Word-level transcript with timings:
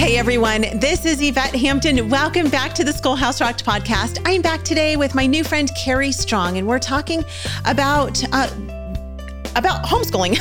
Hey 0.00 0.16
everyone, 0.16 0.62
this 0.78 1.04
is 1.04 1.20
Yvette 1.20 1.54
Hampton. 1.54 2.08
Welcome 2.08 2.48
back 2.48 2.72
to 2.72 2.84
the 2.84 2.90
Schoolhouse 2.90 3.38
Rocked 3.38 3.66
podcast. 3.66 4.18
I'm 4.24 4.40
back 4.40 4.62
today 4.62 4.96
with 4.96 5.14
my 5.14 5.26
new 5.26 5.44
friend 5.44 5.70
Carrie 5.76 6.10
Strong, 6.10 6.56
and 6.56 6.66
we're 6.66 6.78
talking 6.78 7.22
about 7.66 8.24
uh, 8.32 8.48
about 9.56 9.84
homeschooling, 9.84 10.38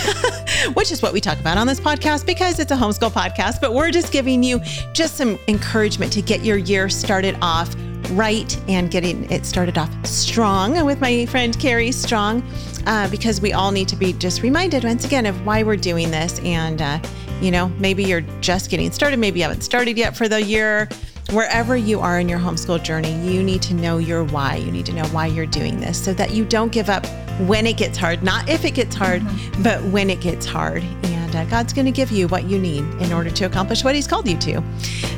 which 0.75 0.93
is 0.93 1.01
what 1.01 1.11
we 1.11 1.19
talk 1.19 1.41
about 1.41 1.57
on 1.57 1.67
this 1.67 1.81
podcast 1.81 2.25
because 2.25 2.57
it's 2.59 2.71
a 2.71 2.75
homeschool 2.75 3.11
podcast. 3.11 3.59
But 3.59 3.73
we're 3.73 3.91
just 3.91 4.13
giving 4.13 4.43
you 4.43 4.61
just 4.93 5.17
some 5.17 5.37
encouragement 5.49 6.13
to 6.13 6.21
get 6.21 6.45
your 6.45 6.57
year 6.57 6.87
started 6.87 7.37
off 7.41 7.75
right 8.11 8.57
and 8.69 8.89
getting 8.89 9.29
it 9.29 9.45
started 9.45 9.77
off 9.77 9.93
strong 10.05 10.85
with 10.85 11.01
my 11.01 11.25
friend 11.25 11.59
Carrie 11.59 11.91
Strong, 11.91 12.49
uh, 12.87 13.09
because 13.09 13.41
we 13.41 13.51
all 13.51 13.71
need 13.71 13.89
to 13.89 13.97
be 13.97 14.13
just 14.13 14.41
reminded 14.41 14.85
once 14.85 15.03
again 15.03 15.25
of 15.25 15.45
why 15.45 15.63
we're 15.63 15.75
doing 15.75 16.11
this 16.11 16.39
and. 16.45 16.81
Uh, 16.81 16.99
you 17.41 17.51
know, 17.51 17.69
maybe 17.79 18.03
you're 18.03 18.21
just 18.41 18.69
getting 18.69 18.91
started, 18.91 19.17
maybe 19.17 19.39
you 19.39 19.43
haven't 19.43 19.61
started 19.61 19.97
yet 19.97 20.15
for 20.15 20.27
the 20.27 20.41
year. 20.41 20.87
Wherever 21.31 21.77
you 21.77 21.99
are 21.99 22.19
in 22.19 22.27
your 22.27 22.39
homeschool 22.39 22.81
journey, 22.83 23.13
you 23.21 23.43
need 23.43 23.61
to 23.63 23.75
know 23.75 23.99
your 23.99 24.23
why. 24.23 24.55
You 24.55 24.71
need 24.71 24.87
to 24.87 24.93
know 24.93 25.05
why 25.07 25.27
you're 25.27 25.45
doing 25.45 25.79
this 25.79 26.03
so 26.03 26.11
that 26.15 26.31
you 26.31 26.43
don't 26.43 26.71
give 26.71 26.89
up 26.89 27.05
when 27.41 27.67
it 27.67 27.77
gets 27.77 27.97
hard, 27.97 28.23
not 28.23 28.49
if 28.49 28.65
it 28.65 28.71
gets 28.71 28.95
hard, 28.95 29.21
mm-hmm. 29.21 29.61
but 29.63 29.83
when 29.83 30.09
it 30.09 30.21
gets 30.21 30.45
hard. 30.45 30.83
And 31.03 31.35
uh, 31.35 31.45
God's 31.45 31.71
going 31.71 31.85
to 31.85 31.91
give 31.91 32.09
you 32.11 32.27
what 32.27 32.45
you 32.45 32.57
need 32.57 32.83
in 32.99 33.13
order 33.13 33.29
to 33.29 33.45
accomplish 33.45 33.83
what 33.83 33.93
He's 33.93 34.07
called 34.07 34.27
you 34.27 34.39
to. 34.39 34.63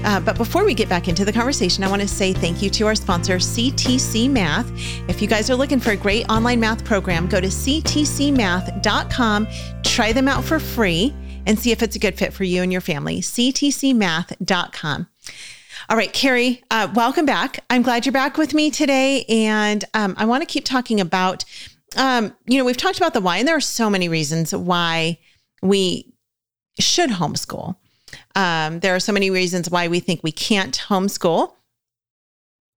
Uh, 0.04 0.20
but 0.20 0.36
before 0.38 0.66
we 0.66 0.74
get 0.74 0.90
back 0.90 1.08
into 1.08 1.24
the 1.24 1.32
conversation, 1.32 1.82
I 1.84 1.90
want 1.90 2.02
to 2.02 2.08
say 2.08 2.34
thank 2.34 2.62
you 2.62 2.70
to 2.72 2.88
our 2.88 2.96
sponsor, 2.96 3.38
CTC 3.38 4.30
Math. 4.30 4.70
If 5.08 5.22
you 5.22 5.30
guys 5.30 5.50
are 5.50 5.56
looking 5.56 5.80
for 5.80 5.92
a 5.92 5.96
great 5.98 6.30
online 6.30 6.60
math 6.60 6.84
program, 6.84 7.28
go 7.28 7.40
to 7.40 7.48
ctcmath.com, 7.48 7.88
try 9.84 10.12
them 10.12 10.28
out 10.28 10.44
for 10.44 10.60
free 10.60 11.16
and 11.46 11.58
see 11.60 11.72
if 11.72 11.82
it's 11.82 11.96
a 11.96 12.00
good 12.00 12.18
fit 12.18 12.34
for 12.34 12.44
you 12.44 12.62
and 12.62 12.72
your 12.72 12.82
family. 12.82 13.22
ctcmath.com. 13.22 15.08
All 15.90 15.98
right, 15.98 16.14
Carrie, 16.14 16.64
uh, 16.72 16.92
welcome 16.94 17.26
back. 17.26 17.64
I'm 17.70 17.82
glad 17.82 18.06
you're 18.06 18.14
back 18.14 18.38
with 18.38 18.54
me 18.54 18.72
today. 18.72 19.26
And 19.28 19.84
um, 19.94 20.16
I 20.18 20.26
want 20.26 20.42
to 20.42 20.46
keep 20.46 20.64
talking 20.64 21.02
about, 21.02 21.44
um, 21.98 22.34
you 22.46 22.58
know, 22.58 22.66
we've 22.66 22.78
talked 22.78 22.98
about 22.98 23.14
the 23.14 23.22
why, 23.22 23.38
and 23.38 23.48
there 23.48 23.58
are 23.58 23.62
so 23.62 23.90
many 23.90 24.08
reasons 24.08 24.54
why 24.54 25.20
we 25.62 26.14
should 26.80 27.10
homeschool. 27.10 27.76
Um, 28.36 28.80
there 28.80 28.96
are 28.96 29.00
so 29.00 29.12
many 29.12 29.30
reasons 29.30 29.70
why 29.70 29.88
we 29.88 30.00
think 30.00 30.22
we 30.24 30.32
can't 30.32 30.78
homeschool. 30.88 31.54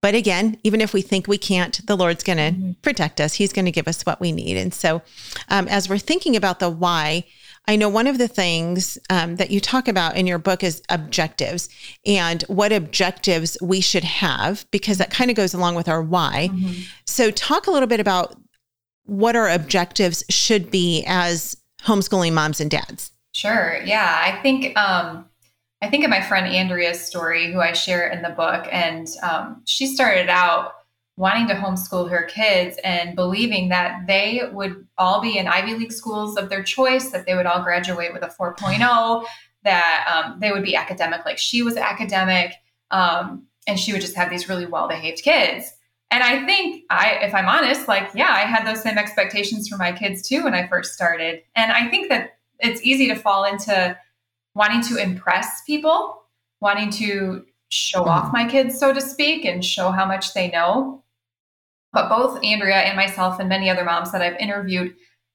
But 0.00 0.14
again, 0.14 0.58
even 0.64 0.81
if 0.81 0.92
we 0.92 1.00
think 1.00 1.27
we 1.27 1.38
can't, 1.38 1.86
the 1.86 1.97
Lord's 1.97 2.22
going 2.22 2.36
to 2.36 2.50
mm-hmm. 2.50 2.72
protect 2.83 3.20
us. 3.20 3.34
He's 3.34 3.53
going 3.53 3.64
to 3.64 3.70
give 3.70 3.88
us 3.88 4.03
what 4.03 4.20
we 4.20 4.33
need. 4.33 4.56
And 4.56 4.75
so, 4.75 5.00
um, 5.48 5.66
as 5.69 5.88
we're 5.88 5.98
thinking 5.98 6.36
about 6.36 6.58
the 6.58 6.69
why, 6.69 7.25
I 7.66 7.76
know 7.76 7.88
one 7.88 8.06
of 8.06 8.18
the 8.18 8.28
things 8.28 8.98
um, 9.08 9.36
that 9.36 9.50
you 9.50 9.60
talk 9.60 9.88
about 9.88 10.16
in 10.16 10.26
your 10.26 10.38
book 10.38 10.62
is 10.62 10.82
objectives 10.90 11.68
and 12.04 12.42
what 12.42 12.72
objectives 12.72 13.56
we 13.62 13.80
should 13.80 14.04
have, 14.04 14.66
because 14.70 14.98
that 14.98 15.10
kind 15.10 15.30
of 15.30 15.36
goes 15.36 15.54
along 15.54 15.74
with 15.74 15.88
our 15.88 16.02
why. 16.02 16.50
Mm-hmm. 16.52 16.82
So, 17.06 17.30
talk 17.30 17.66
a 17.66 17.70
little 17.70 17.88
bit 17.88 18.00
about 18.00 18.36
what 19.04 19.36
our 19.36 19.48
objectives 19.48 20.24
should 20.28 20.70
be 20.70 21.04
as 21.06 21.56
homeschooling 21.82 22.32
moms 22.32 22.60
and 22.60 22.70
dads. 22.70 23.12
Sure. 23.32 23.80
Yeah. 23.84 24.22
I 24.24 24.40
think, 24.42 24.76
um, 24.78 25.26
I 25.82 25.90
think 25.90 26.04
of 26.04 26.10
my 26.10 26.22
friend 26.22 26.46
Andrea's 26.46 27.00
story, 27.00 27.52
who 27.52 27.60
I 27.60 27.72
share 27.72 28.08
in 28.08 28.22
the 28.22 28.30
book, 28.30 28.66
and 28.70 29.08
um, 29.22 29.62
she 29.66 29.86
started 29.86 30.28
out 30.28 30.74
wanting 31.16 31.46
to 31.46 31.54
homeschool 31.54 32.10
her 32.10 32.24
kids 32.24 32.76
and 32.82 33.14
believing 33.14 33.68
that 33.68 34.06
they 34.06 34.42
would 34.52 34.86
all 34.98 35.20
be 35.20 35.38
in 35.38 35.46
Ivy 35.46 35.74
League 35.74 35.92
schools 35.92 36.36
of 36.36 36.48
their 36.48 36.62
choice, 36.62 37.10
that 37.10 37.24
they 37.24 37.34
would 37.34 37.46
all 37.46 37.62
graduate 37.62 38.12
with 38.12 38.22
a 38.22 38.28
4.0, 38.28 39.24
that 39.62 40.24
um, 40.26 40.40
they 40.40 40.50
would 40.50 40.64
be 40.64 40.74
academic 40.74 41.24
like 41.24 41.38
she 41.38 41.62
was 41.62 41.76
academic, 41.76 42.54
um, 42.90 43.46
and 43.66 43.78
she 43.78 43.92
would 43.92 44.00
just 44.00 44.16
have 44.16 44.28
these 44.28 44.48
really 44.48 44.66
well 44.66 44.88
behaved 44.88 45.22
kids. 45.22 45.72
And 46.10 46.22
I 46.22 46.44
think 46.46 46.84
I, 46.90 47.18
if 47.22 47.34
I'm 47.34 47.48
honest, 47.48 47.88
like, 47.88 48.10
yeah, 48.14 48.30
I 48.30 48.40
had 48.40 48.66
those 48.66 48.82
same 48.82 48.98
expectations 48.98 49.69
for 49.69 49.76
my 49.76 49.91
kids 49.92 50.26
too 50.28 50.44
when 50.44 50.54
I 50.54 50.69
first 50.69 50.94
started. 50.94 51.42
And 51.56 51.72
I 51.72 51.88
think 51.88 52.08
that 52.08 52.38
it's 52.60 52.82
easy 52.82 53.08
to 53.08 53.16
fall 53.16 53.44
into 53.44 53.97
wanting 54.54 54.82
to 54.82 55.03
impress 55.03 55.62
people, 55.62 56.22
wanting 56.60 56.91
to 56.91 57.44
show 57.69 58.04
off 58.04 58.26
mm-hmm. 58.26 58.32
my 58.32 58.48
kids, 58.48 58.78
so 58.78 58.92
to 58.92 59.00
speak, 59.00 59.44
and 59.44 59.64
show 59.64 59.91
how 59.91 60.06
much 60.06 60.34
they 60.34 60.50
know. 60.50 61.03
But 61.94 62.09
both 62.09 62.43
Andrea 62.44 62.78
and 62.78 62.97
myself 62.97 63.38
and 63.38 63.49
many 63.49 63.71
other 63.71 63.84
moms 63.84 64.12
that 64.12 64.21
I've 64.21 64.37
interviewed 64.37 64.94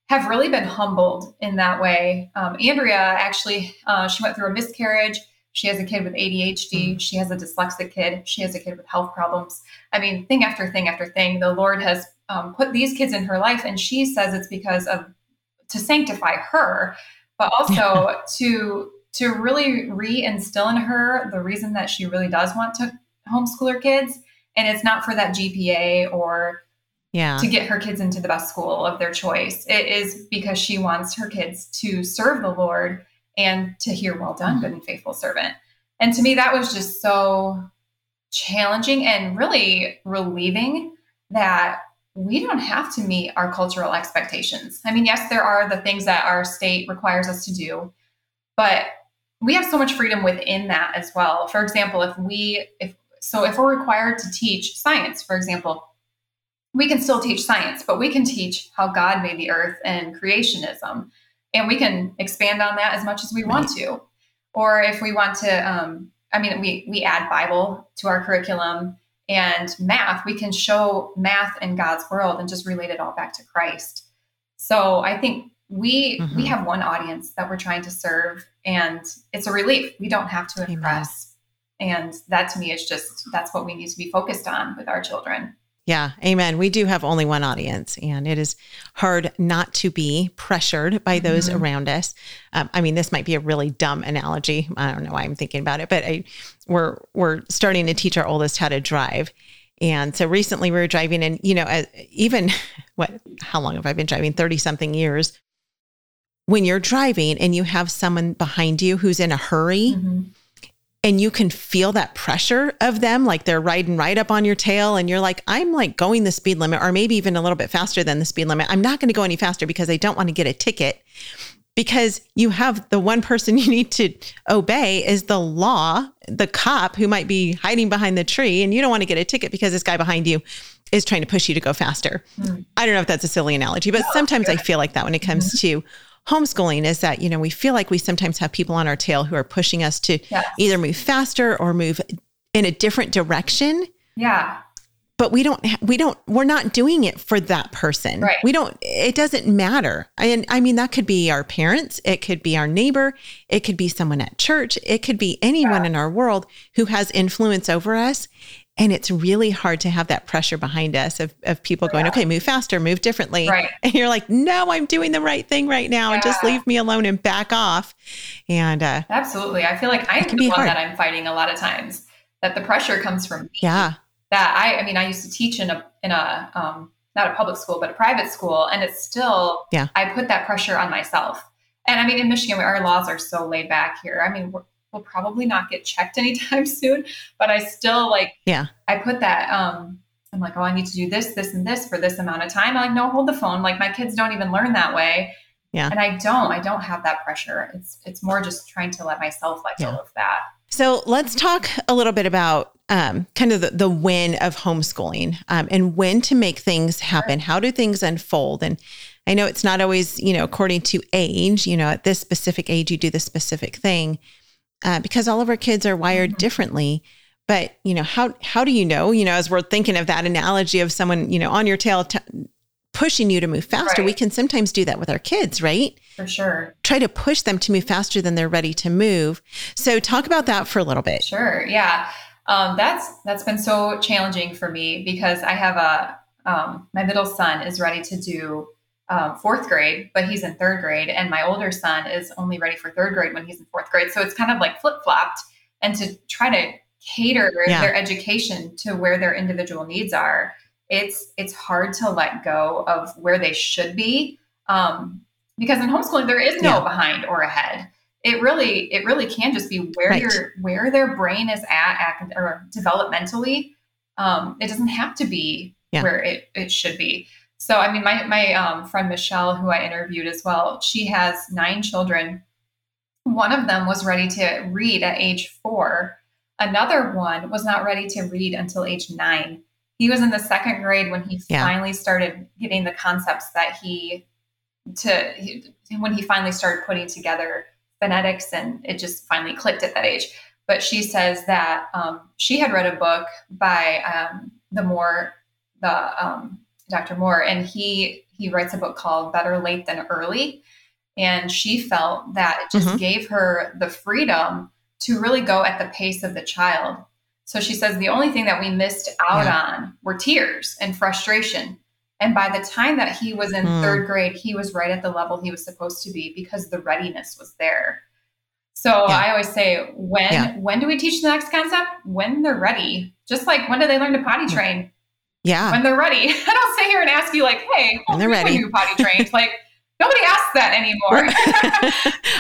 have 0.09 0.27
really 0.27 0.49
been 0.49 0.65
humbled 0.65 1.35
in 1.39 1.55
that 1.55 1.81
way. 1.81 2.31
Um, 2.35 2.57
Andrea 2.59 2.95
actually, 2.95 3.75
uh, 3.87 4.07
she 4.07 4.21
went 4.21 4.35
through 4.35 4.47
a 4.47 4.53
miscarriage. 4.53 5.19
She 5.53 5.67
has 5.67 5.79
a 5.79 5.85
kid 5.85 6.03
with 6.03 6.13
ADHD. 6.13 6.95
Mm. 6.95 7.01
She 7.01 7.15
has 7.15 7.31
a 7.31 7.37
dyslexic 7.37 7.91
kid. 7.91 8.27
She 8.27 8.41
has 8.41 8.53
a 8.55 8.59
kid 8.59 8.77
with 8.77 8.87
health 8.87 9.13
problems. 9.13 9.61
I 9.93 9.99
mean, 9.99 10.25
thing 10.25 10.43
after 10.43 10.69
thing 10.71 10.87
after 10.87 11.05
thing. 11.07 11.39
The 11.39 11.53
Lord 11.53 11.81
has 11.81 12.05
um, 12.27 12.53
put 12.53 12.73
these 12.73 12.93
kids 12.93 13.13
in 13.13 13.23
her 13.23 13.39
life, 13.39 13.63
and 13.65 13.79
she 13.79 14.05
says 14.05 14.33
it's 14.33 14.47
because 14.47 14.85
of 14.85 15.05
to 15.69 15.79
sanctify 15.79 16.35
her, 16.37 16.95
but 17.37 17.51
also 17.57 18.21
to 18.37 18.91
to 19.11 19.33
really 19.33 19.89
re-instill 19.89 20.69
in 20.69 20.77
her 20.77 21.29
the 21.31 21.41
reason 21.41 21.73
that 21.73 21.89
she 21.89 22.05
really 22.05 22.29
does 22.29 22.55
want 22.55 22.75
to 22.75 22.91
homeschool 23.31 23.73
her 23.73 23.79
kids 23.79 24.19
and 24.55 24.67
it's 24.67 24.83
not 24.83 25.03
for 25.03 25.15
that 25.15 25.35
GPA 25.35 26.13
or 26.13 26.63
yeah. 27.11 27.37
to 27.37 27.47
get 27.47 27.67
her 27.67 27.79
kids 27.79 28.01
into 28.01 28.21
the 28.21 28.27
best 28.27 28.49
school 28.49 28.85
of 28.85 28.99
their 28.99 29.11
choice. 29.11 29.65
It 29.67 29.87
is 29.87 30.27
because 30.29 30.57
she 30.57 30.77
wants 30.77 31.15
her 31.15 31.29
kids 31.29 31.65
to 31.81 32.03
serve 32.03 32.41
the 32.41 32.49
Lord 32.49 33.05
and 33.37 33.75
to 33.79 33.91
hear, 33.91 34.19
well 34.19 34.33
done, 34.33 34.53
mm-hmm. 34.53 34.61
good 34.61 34.71
and 34.73 34.83
faithful 34.83 35.13
servant. 35.13 35.53
And 35.99 36.13
to 36.13 36.21
me, 36.21 36.35
that 36.35 36.53
was 36.53 36.73
just 36.73 37.01
so 37.01 37.63
challenging 38.31 39.05
and 39.05 39.37
really 39.37 39.99
relieving 40.05 40.95
that 41.31 41.81
we 42.15 42.41
don't 42.41 42.59
have 42.59 42.93
to 42.95 43.01
meet 43.01 43.31
our 43.35 43.51
cultural 43.51 43.93
expectations. 43.93 44.81
I 44.85 44.93
mean, 44.93 45.05
yes, 45.05 45.29
there 45.29 45.43
are 45.43 45.69
the 45.69 45.81
things 45.81 46.05
that 46.05 46.25
our 46.25 46.43
state 46.43 46.87
requires 46.89 47.27
us 47.27 47.45
to 47.45 47.53
do, 47.53 47.93
but 48.57 48.85
we 49.41 49.53
have 49.53 49.65
so 49.65 49.77
much 49.77 49.93
freedom 49.93 50.23
within 50.23 50.67
that 50.67 50.93
as 50.95 51.11
well. 51.15 51.47
For 51.47 51.63
example, 51.63 52.01
if 52.01 52.17
we 52.17 52.67
if 52.79 52.93
so 53.29 53.43
if 53.43 53.59
we're 53.59 53.77
required 53.77 54.17
to 54.17 54.31
teach 54.31 54.75
science, 54.75 55.21
for 55.21 55.35
example, 55.35 55.87
we 56.73 56.87
can 56.87 56.99
still 56.99 57.19
teach 57.19 57.43
science, 57.43 57.83
but 57.83 57.99
we 57.99 58.09
can 58.09 58.25
teach 58.25 58.71
how 58.75 58.87
God 58.87 59.21
made 59.21 59.37
the 59.37 59.51
earth 59.51 59.77
and 59.85 60.19
creationism. 60.19 61.11
And 61.53 61.67
we 61.67 61.77
can 61.77 62.15
expand 62.17 62.59
on 62.59 62.75
that 62.77 62.95
as 62.95 63.05
much 63.05 63.23
as 63.23 63.31
we 63.31 63.43
right. 63.43 63.51
want 63.51 63.69
to. 63.77 64.01
Or 64.55 64.81
if 64.81 64.99
we 64.99 65.11
want 65.11 65.37
to, 65.41 65.71
um, 65.71 66.09
I 66.33 66.39
mean, 66.39 66.59
we, 66.59 66.87
we 66.89 67.03
add 67.03 67.29
Bible 67.29 67.87
to 67.97 68.07
our 68.07 68.23
curriculum 68.23 68.97
and 69.27 69.75
math, 69.79 70.25
we 70.25 70.33
can 70.33 70.51
show 70.51 71.13
math 71.15 71.55
in 71.61 71.75
God's 71.75 72.05
world 72.09 72.39
and 72.39 72.49
just 72.49 72.65
relate 72.65 72.89
it 72.89 72.99
all 72.99 73.11
back 73.11 73.31
to 73.33 73.43
Christ. 73.45 74.07
So 74.57 75.01
I 75.01 75.19
think 75.19 75.51
we 75.69 76.19
mm-hmm. 76.19 76.35
we 76.35 76.47
have 76.47 76.65
one 76.65 76.81
audience 76.81 77.33
that 77.33 77.47
we're 77.47 77.57
trying 77.57 77.83
to 77.83 77.91
serve 77.91 78.43
and 78.65 79.01
it's 79.33 79.45
a 79.45 79.51
relief. 79.51 79.93
We 79.99 80.09
don't 80.09 80.29
have 80.29 80.47
to 80.55 80.67
impress. 80.67 81.28
And 81.79 82.13
that 82.27 82.49
to 82.51 82.59
me 82.59 82.71
is 82.71 82.85
just 82.87 83.29
that's 83.31 83.53
what 83.53 83.65
we 83.65 83.73
need 83.73 83.87
to 83.87 83.97
be 83.97 84.11
focused 84.11 84.47
on 84.47 84.75
with 84.77 84.87
our 84.87 85.01
children. 85.01 85.55
Yeah, 85.89 86.11
amen. 86.23 86.59
We 86.59 86.69
do 86.69 86.85
have 86.85 87.03
only 87.03 87.25
one 87.25 87.43
audience, 87.43 87.97
and 87.99 88.27
it 88.27 88.37
is 88.37 88.55
hard 88.93 89.31
not 89.39 89.73
to 89.73 89.89
be 89.89 90.29
pressured 90.35 91.03
by 91.03 91.17
those 91.17 91.49
mm-hmm. 91.49 91.63
around 91.63 91.89
us. 91.89 92.13
Um, 92.53 92.69
I 92.75 92.81
mean, 92.81 92.93
this 92.93 93.11
might 93.11 93.25
be 93.25 93.33
a 93.33 93.39
really 93.39 93.71
dumb 93.71 94.03
analogy. 94.03 94.69
I 94.77 94.91
don't 94.91 95.03
know 95.03 95.13
why 95.13 95.23
I'm 95.23 95.33
thinking 95.33 95.61
about 95.61 95.79
it, 95.79 95.89
but 95.89 96.03
I, 96.03 96.25
we're 96.67 96.97
we're 97.15 97.41
starting 97.49 97.87
to 97.87 97.95
teach 97.95 98.17
our 98.17 98.27
oldest 98.27 98.57
how 98.57 98.69
to 98.69 98.79
drive, 98.79 99.33
and 99.81 100.15
so 100.15 100.27
recently 100.27 100.69
we 100.69 100.77
were 100.77 100.85
driving, 100.85 101.23
and 101.23 101.39
you 101.41 101.55
know, 101.55 101.63
uh, 101.63 101.85
even 102.11 102.51
what? 102.95 103.19
How 103.41 103.59
long 103.59 103.73
have 103.73 103.87
I 103.87 103.93
been 103.93 104.05
driving? 104.05 104.33
Thirty 104.33 104.57
something 104.57 104.93
years. 104.93 105.39
When 106.45 106.65
you're 106.65 106.79
driving 106.79 107.39
and 107.39 107.55
you 107.55 107.63
have 107.63 107.89
someone 107.89 108.33
behind 108.33 108.83
you 108.83 108.97
who's 108.97 109.19
in 109.19 109.31
a 109.31 109.37
hurry. 109.37 109.95
Mm-hmm 109.95 110.21
and 111.03 111.21
you 111.21 111.31
can 111.31 111.49
feel 111.49 111.91
that 111.93 112.13
pressure 112.13 112.73
of 112.81 112.99
them 112.99 113.25
like 113.25 113.45
they're 113.45 113.61
riding 113.61 113.95
right 113.95 114.17
up 114.17 114.31
on 114.31 114.43
your 114.43 114.55
tail 114.55 114.95
and 114.95 115.09
you're 115.09 115.19
like 115.19 115.41
i'm 115.47 115.71
like 115.71 115.97
going 115.97 116.23
the 116.23 116.31
speed 116.31 116.57
limit 116.57 116.81
or 116.81 116.91
maybe 116.91 117.15
even 117.15 117.35
a 117.35 117.41
little 117.41 117.55
bit 117.55 117.69
faster 117.69 118.03
than 118.03 118.19
the 118.19 118.25
speed 118.25 118.45
limit 118.45 118.67
i'm 118.69 118.81
not 118.81 118.99
going 118.99 119.07
to 119.07 119.13
go 119.13 119.23
any 119.23 119.35
faster 119.35 119.65
because 119.65 119.89
i 119.89 119.97
don't 119.97 120.17
want 120.17 120.27
to 120.29 120.33
get 120.33 120.47
a 120.47 120.53
ticket 120.53 121.01
because 121.75 122.21
you 122.35 122.49
have 122.49 122.87
the 122.89 122.99
one 122.99 123.21
person 123.21 123.57
you 123.57 123.69
need 123.69 123.91
to 123.91 124.13
obey 124.49 125.05
is 125.05 125.23
the 125.23 125.39
law 125.39 126.05
the 126.27 126.47
cop 126.47 126.95
who 126.95 127.07
might 127.07 127.27
be 127.27 127.53
hiding 127.53 127.89
behind 127.89 128.17
the 128.17 128.23
tree 128.23 128.61
and 128.63 128.73
you 128.73 128.81
don't 128.81 128.91
want 128.91 129.01
to 129.01 129.07
get 129.07 129.17
a 129.17 129.25
ticket 129.25 129.51
because 129.51 129.71
this 129.71 129.83
guy 129.83 129.97
behind 129.97 130.27
you 130.27 130.41
is 130.91 131.05
trying 131.05 131.21
to 131.21 131.27
push 131.27 131.47
you 131.47 131.55
to 131.55 131.61
go 131.61 131.71
faster 131.73 132.23
mm. 132.39 132.65
i 132.77 132.85
don't 132.85 132.95
know 132.95 133.01
if 133.01 133.07
that's 133.07 133.23
a 133.23 133.27
silly 133.27 133.55
analogy 133.55 133.91
but 133.91 134.03
sometimes 134.11 134.49
i 134.49 134.55
feel 134.55 134.77
like 134.77 134.93
that 134.93 135.05
when 135.05 135.15
it 135.15 135.19
comes 135.19 135.47
mm-hmm. 135.47 135.79
to 135.81 135.83
homeschooling 136.29 136.85
is 136.85 136.99
that, 136.99 137.21
you 137.21 137.29
know, 137.29 137.39
we 137.39 137.49
feel 137.49 137.73
like 137.73 137.89
we 137.89 137.97
sometimes 137.97 138.37
have 138.37 138.51
people 138.51 138.75
on 138.75 138.87
our 138.87 138.95
tail 138.95 139.23
who 139.23 139.35
are 139.35 139.43
pushing 139.43 139.83
us 139.83 139.99
to 140.01 140.19
yes. 140.29 140.45
either 140.59 140.77
move 140.77 140.95
faster 140.95 141.59
or 141.59 141.73
move 141.73 141.99
in 142.53 142.65
a 142.65 142.71
different 142.71 143.11
direction. 143.11 143.85
Yeah. 144.15 144.57
but 145.17 145.31
we 145.31 145.43
don't 145.43 145.65
we 145.81 145.97
don't 145.97 146.17
we're 146.27 146.43
not 146.43 146.73
doing 146.73 147.03
it 147.03 147.19
for 147.19 147.39
that 147.39 147.71
person 147.71 148.21
right. 148.21 148.37
we 148.43 148.51
don't 148.51 148.77
it 148.81 149.15
doesn't 149.15 149.47
matter 149.47 150.07
and 150.17 150.45
i 150.49 150.59
mean 150.59 150.75
that 150.75 150.91
could 150.91 151.05
be 151.05 151.29
our 151.31 151.43
parents 151.43 152.01
it 152.03 152.17
could 152.17 152.41
be 152.43 152.57
our 152.57 152.67
neighbor 152.67 153.13
it 153.47 153.61
could 153.61 153.77
be 153.77 153.87
someone 153.87 154.21
at 154.21 154.37
church 154.37 154.77
it 154.83 154.99
could 154.99 155.17
be 155.17 155.37
anyone 155.41 155.83
yeah. 155.83 155.89
in 155.89 155.95
our 155.95 156.09
world 156.09 156.45
who 156.75 156.85
has 156.85 157.11
influence 157.11 157.69
over 157.69 157.95
us 157.95 158.27
and 158.79 158.93
it's 158.93 159.11
really 159.11 159.49
hard 159.49 159.81
to 159.81 159.89
have 159.89 160.07
that 160.07 160.25
pressure 160.25 160.57
behind 160.57 160.95
us 160.95 161.19
of, 161.19 161.35
of 161.43 161.61
people 161.61 161.89
going, 161.89 162.05
yeah. 162.05 162.11
okay, 162.11 162.23
move 162.23 162.41
faster, 162.41 162.79
move 162.79 163.01
differently. 163.01 163.47
Right. 163.47 163.69
And 163.83 163.93
you're 163.93 164.07
like, 164.07 164.29
no, 164.29 164.71
I'm 164.71 164.85
doing 164.85 165.11
the 165.11 165.21
right 165.21 165.47
thing 165.47 165.67
right 165.67 165.89
now. 165.89 166.09
Yeah. 166.09 166.15
And 166.15 166.23
just 166.23 166.43
leave 166.43 166.65
me 166.65 166.77
alone 166.77 167.05
and 167.05 167.21
back 167.21 167.51
off. 167.51 167.93
And 168.47 168.81
uh, 168.81 169.03
absolutely. 169.09 169.63
I 169.63 169.77
feel 169.77 169.89
like 169.89 170.05
I'm 170.09 170.23
the 170.35 170.47
one 170.47 170.55
hard. 170.55 170.67
that 170.67 170.77
I'm 170.77 170.95
fighting 170.95 171.27
a 171.27 171.33
lot 171.33 171.51
of 171.51 171.59
times 171.59 172.05
that 172.41 172.55
the 172.55 172.61
pressure 172.61 172.99
comes 173.01 173.25
from 173.25 173.43
me. 173.43 173.49
Yeah. 173.61 173.93
That 174.31 174.55
I, 174.55 174.81
I 174.81 174.85
mean, 174.85 174.95
I 174.95 175.07
used 175.07 175.23
to 175.23 175.31
teach 175.31 175.59
in 175.59 175.69
a, 175.69 175.85
in 176.03 176.11
a, 176.11 176.51
um, 176.55 176.91
not 177.15 177.31
a 177.31 177.33
public 177.33 177.57
school, 177.57 177.79
but 177.79 177.89
a 177.89 177.93
private 177.93 178.31
school. 178.31 178.65
And 178.67 178.83
it's 178.83 179.03
still, 179.03 179.65
yeah, 179.71 179.87
I 179.95 180.05
put 180.13 180.27
that 180.27 180.45
pressure 180.45 180.77
on 180.77 180.89
myself. 180.89 181.43
And 181.87 181.99
I 181.99 182.05
mean, 182.05 182.19
in 182.19 182.29
Michigan, 182.29 182.59
our 182.59 182.83
laws 182.83 183.09
are 183.09 183.17
so 183.17 183.47
laid 183.47 183.67
back 183.67 183.99
here. 184.03 184.23
I 184.25 184.31
mean, 184.31 184.53
will 184.91 185.01
probably 185.01 185.45
not 185.45 185.69
get 185.69 185.85
checked 185.85 186.17
anytime 186.17 186.65
soon, 186.65 187.05
but 187.37 187.49
I 187.49 187.59
still 187.59 188.09
like, 188.09 188.33
yeah, 188.45 188.67
I 188.87 188.97
put 188.97 189.19
that, 189.19 189.51
um, 189.51 189.99
I'm 190.31 190.39
like, 190.39 190.55
oh, 190.57 190.61
I 190.61 190.73
need 190.73 190.85
to 190.85 190.93
do 190.93 191.09
this, 191.09 191.33
this, 191.33 191.53
and 191.53 191.65
this 191.65 191.87
for 191.87 191.97
this 191.97 192.19
amount 192.19 192.43
of 192.43 192.51
time. 192.51 192.77
I'm 192.77 192.89
like, 192.89 192.93
no, 192.93 193.09
hold 193.09 193.27
the 193.27 193.33
phone. 193.33 193.63
Like 193.63 193.79
my 193.79 193.91
kids 193.91 194.13
don't 194.13 194.31
even 194.31 194.51
learn 194.51 194.73
that 194.73 194.93
way. 194.93 195.33
Yeah. 195.71 195.89
And 195.89 195.99
I 195.99 196.17
don't, 196.17 196.51
I 196.51 196.59
don't 196.59 196.81
have 196.81 197.03
that 197.03 197.23
pressure. 197.23 197.71
It's, 197.73 197.97
it's 198.05 198.23
more 198.23 198.41
just 198.41 198.67
trying 198.67 198.91
to 198.91 199.05
let 199.05 199.19
myself 199.19 199.61
let 199.65 199.77
go 199.77 199.85
yeah. 199.85 199.97
of 199.97 200.11
that. 200.15 200.39
So 200.69 201.01
let's 201.05 201.33
talk 201.33 201.67
a 201.87 201.95
little 201.95 202.13
bit 202.13 202.27
about 202.27 202.71
um, 202.89 203.25
kind 203.35 203.51
of 203.51 203.61
the, 203.61 203.71
the 203.71 203.89
win 203.89 204.35
of 204.35 204.55
homeschooling 204.55 205.35
um, 205.47 205.67
and 205.71 205.95
when 205.95 206.21
to 206.21 206.35
make 206.35 206.59
things 206.59 206.99
happen. 206.99 207.39
Sure. 207.39 207.45
How 207.45 207.59
do 207.59 207.71
things 207.71 208.03
unfold? 208.03 208.61
And 208.61 208.79
I 209.25 209.33
know 209.33 209.45
it's 209.45 209.63
not 209.63 209.81
always, 209.81 210.19
you 210.19 210.33
know, 210.33 210.43
according 210.43 210.81
to 210.81 211.01
age, 211.13 211.65
you 211.65 211.77
know, 211.77 211.87
at 211.87 212.03
this 212.03 212.19
specific 212.19 212.69
age, 212.69 212.91
you 212.91 212.97
do 212.97 213.09
the 213.09 213.19
specific 213.19 213.75
thing 213.75 214.19
uh, 214.83 214.99
because 214.99 215.27
all 215.27 215.41
of 215.41 215.49
our 215.49 215.57
kids 215.57 215.85
are 215.85 215.95
wired 215.95 216.31
mm-hmm. 216.31 216.37
differently. 216.37 217.03
But 217.47 217.77
you 217.83 217.95
know 217.95 218.03
how 218.03 218.35
how 218.41 218.63
do 218.63 218.71
you 218.71 218.85
know? 218.85 219.11
You 219.11 219.25
know, 219.25 219.33
as 219.33 219.49
we're 219.49 219.61
thinking 219.61 219.97
of 219.97 220.07
that 220.07 220.25
analogy 220.25 220.81
of 220.81 220.91
someone 220.91 221.31
you 221.31 221.39
know 221.39 221.51
on 221.51 221.67
your 221.67 221.77
tail. 221.77 222.03
T- 222.03 222.19
pushing 222.91 223.29
you 223.29 223.39
to 223.39 223.47
move 223.47 223.63
faster. 223.63 224.01
Right. 224.01 224.07
We 224.07 224.13
can 224.13 224.29
sometimes 224.29 224.73
do 224.73 224.83
that 224.83 224.99
with 224.99 225.09
our 225.09 225.19
kids, 225.19 225.61
right? 225.61 225.97
For 226.17 226.27
sure. 226.27 226.75
Try 226.83 226.99
to 226.99 227.07
push 227.07 227.43
them 227.43 227.57
to 227.59 227.71
move 227.71 227.85
faster 227.85 228.21
than 228.21 228.35
they're 228.35 228.49
ready 228.49 228.73
to 228.73 228.89
move. 228.89 229.41
So 229.75 229.99
talk 229.99 230.25
about 230.25 230.47
that 230.47 230.67
for 230.67 230.79
a 230.79 230.83
little 230.83 231.03
bit. 231.03 231.23
Sure. 231.23 231.65
Yeah. 231.65 232.09
Um, 232.47 232.75
that's 232.75 233.07
that's 233.23 233.43
been 233.43 233.59
so 233.59 233.99
challenging 233.99 234.53
for 234.53 234.69
me 234.69 235.03
because 235.03 235.43
I 235.43 235.51
have 235.51 235.77
a 235.77 236.19
um, 236.45 236.87
my 236.93 237.03
middle 237.03 237.25
son 237.25 237.65
is 237.65 237.79
ready 237.79 238.01
to 238.01 238.19
do 238.19 238.67
um, 239.09 239.35
fourth 239.37 239.67
grade, 239.67 240.11
but 240.13 240.29
he's 240.29 240.43
in 240.43 240.55
third 240.55 240.81
grade, 240.81 241.09
and 241.09 241.29
my 241.29 241.43
older 241.43 241.71
son 241.71 242.05
is 242.07 242.31
only 242.37 242.59
ready 242.59 242.75
for 242.75 242.91
third 242.91 243.13
grade 243.13 243.33
when 243.33 243.45
he's 243.45 243.59
in 243.59 243.65
fourth 243.65 243.89
grade. 243.89 244.11
So 244.11 244.21
it's 244.21 244.33
kind 244.33 244.51
of 244.51 244.59
like 244.59 244.79
flip 244.79 245.03
flopped, 245.03 245.39
and 245.81 245.95
to 245.95 246.15
try 246.27 246.49
to 246.49 246.77
cater 247.03 247.51
yeah. 247.65 247.81
their 247.81 247.95
education 247.95 248.75
to 248.75 248.93
where 248.93 249.17
their 249.17 249.33
individual 249.33 249.85
needs 249.85 250.13
are, 250.13 250.53
it's 250.89 251.33
it's 251.37 251.53
hard 251.53 251.93
to 251.93 252.09
let 252.09 252.43
go 252.43 252.83
of 252.87 253.09
where 253.17 253.39
they 253.39 253.53
should 253.53 253.95
be, 253.95 254.37
um, 254.67 255.21
because 255.57 255.83
in 255.83 255.89
homeschooling 255.89 256.27
there 256.27 256.39
is 256.39 256.61
no 256.61 256.77
yeah. 256.77 256.83
behind 256.83 257.25
or 257.25 257.41
ahead. 257.41 257.87
It 258.23 258.41
really 258.41 258.93
it 258.93 259.05
really 259.05 259.25
can 259.25 259.53
just 259.53 259.69
be 259.69 259.91
where 259.95 260.09
right. 260.09 260.21
your 260.21 260.53
where 260.61 260.91
their 260.91 261.15
brain 261.15 261.49
is 261.49 261.63
at, 261.69 262.19
or 262.35 262.67
developmentally. 262.75 263.71
Um, 264.17 264.57
it 264.59 264.67
doesn't 264.67 264.89
have 264.89 265.15
to 265.15 265.25
be 265.25 265.73
yeah. 265.93 266.03
where 266.03 266.21
it, 266.21 266.49
it 266.53 266.71
should 266.71 266.97
be. 266.97 267.27
So, 267.59 267.75
I 267.75 267.91
mean, 267.91 268.03
my, 268.03 268.25
my 268.25 268.53
um, 268.53 268.87
friend 268.87 269.09
Michelle, 269.09 269.55
who 269.55 269.69
I 269.69 269.85
interviewed 269.85 270.27
as 270.27 270.43
well, 270.43 270.79
she 270.81 271.05
has 271.07 271.37
nine 271.51 271.81
children. 271.81 272.41
One 273.25 273.51
of 273.51 273.67
them 273.67 273.85
was 273.85 274.05
ready 274.05 274.27
to 274.29 274.69
read 274.71 275.03
at 275.03 275.19
age 275.19 275.49
four. 275.61 276.17
Another 276.59 277.11
one 277.11 277.49
was 277.49 277.65
not 277.65 277.83
ready 277.83 278.07
to 278.07 278.23
read 278.23 278.53
until 278.53 278.85
age 278.85 279.11
nine. 279.11 279.61
He 279.97 280.09
was 280.09 280.21
in 280.21 280.29
the 280.29 280.39
second 280.39 280.81
grade 280.81 281.11
when 281.11 281.23
he 281.23 281.41
yeah. 281.49 281.63
finally 281.63 281.91
started 281.91 282.47
getting 282.59 282.85
the 282.85 282.93
concepts 282.93 283.51
that 283.51 283.77
he 283.83 284.25
to 284.95 285.33
he, 285.37 285.65
when 285.99 286.13
he 286.13 286.21
finally 286.21 286.53
started 286.53 286.85
putting 286.85 287.07
together 287.07 287.65
phonetics 288.01 288.53
and 288.53 288.79
it 288.85 288.97
just 288.97 289.27
finally 289.27 289.55
clicked 289.55 289.83
at 289.83 289.93
that 289.93 290.05
age. 290.05 290.33
But 290.67 290.81
she 290.81 291.03
says 291.03 291.45
that 291.45 291.87
um, 291.93 292.21
she 292.37 292.59
had 292.59 292.71
read 292.71 292.85
a 292.85 292.97
book 292.97 293.27
by 293.49 294.01
um, 294.03 294.51
the 294.71 294.83
more 294.83 295.33
the 295.81 296.25
um, 296.25 296.59
Dr. 296.89 297.15
Moore, 297.15 297.43
and 297.43 297.65
he 297.65 298.23
he 298.39 298.49
writes 298.49 298.73
a 298.73 298.77
book 298.77 298.95
called 298.95 299.33
Better 299.33 299.59
Late 299.59 299.85
Than 299.85 300.07
Early. 300.09 300.63
And 301.17 301.51
she 301.51 301.81
felt 301.81 302.33
that 302.35 302.61
it 302.63 302.71
just 302.71 302.87
mm-hmm. 302.87 302.97
gave 302.97 303.27
her 303.27 303.75
the 303.77 303.89
freedom 303.89 304.71
to 305.01 305.19
really 305.19 305.41
go 305.41 305.65
at 305.65 305.77
the 305.77 305.91
pace 305.93 306.23
of 306.23 306.33
the 306.33 306.41
child. 306.41 306.97
So 307.43 307.59
she 307.59 307.73
says 307.73 307.97
the 307.97 308.09
only 308.09 308.29
thing 308.29 308.45
that 308.45 308.61
we 308.61 308.69
missed 308.69 309.09
out 309.27 309.45
yeah. 309.45 309.59
on 309.59 309.97
were 310.03 310.17
tears 310.17 310.77
and 310.79 310.95
frustration. 310.95 311.77
And 312.21 312.33
by 312.33 312.49
the 312.49 312.63
time 312.65 312.97
that 312.97 313.17
he 313.17 313.33
was 313.33 313.53
in 313.53 313.65
mm. 313.65 313.81
third 313.81 314.05
grade, 314.05 314.33
he 314.33 314.55
was 314.55 314.73
right 314.73 314.91
at 314.91 315.01
the 315.01 315.09
level 315.09 315.41
he 315.41 315.51
was 315.51 315.65
supposed 315.65 316.03
to 316.03 316.11
be 316.11 316.33
because 316.35 316.69
the 316.69 316.79
readiness 316.79 317.37
was 317.39 317.55
there. 317.59 318.01
So 318.73 318.89
yeah. 318.89 319.17
I 319.17 319.31
always 319.31 319.49
say, 319.49 319.91
when 319.95 320.31
yeah. 320.31 320.57
when 320.57 320.79
do 320.79 320.87
we 320.87 320.97
teach 320.97 321.21
the 321.21 321.27
next 321.27 321.51
concept? 321.51 321.89
When 322.05 322.43
they're 322.43 322.57
ready. 322.57 323.13
Just 323.27 323.47
like 323.47 323.67
when 323.67 323.79
do 323.79 323.87
they 323.87 323.99
learn 323.99 324.13
to 324.13 324.23
potty 324.23 324.45
mm. 324.45 324.53
train? 324.53 324.91
Yeah. 325.43 325.71
When 325.71 325.83
they're 325.83 325.97
ready. 325.97 326.29
I 326.29 326.53
don't 326.53 326.77
sit 326.77 326.87
here 326.87 327.01
and 327.01 327.09
ask 327.09 327.33
you 327.33 327.43
like, 327.43 327.65
hey, 327.75 328.01
when 328.07 328.19
they're 328.19 328.29
ready. 328.29 328.53
you 328.53 328.69
potty 328.69 329.01
trained. 329.01 329.31
like 329.33 329.51
nobody 329.99 330.19
asks 330.25 330.53
that 330.53 330.73
anymore. 330.73 331.31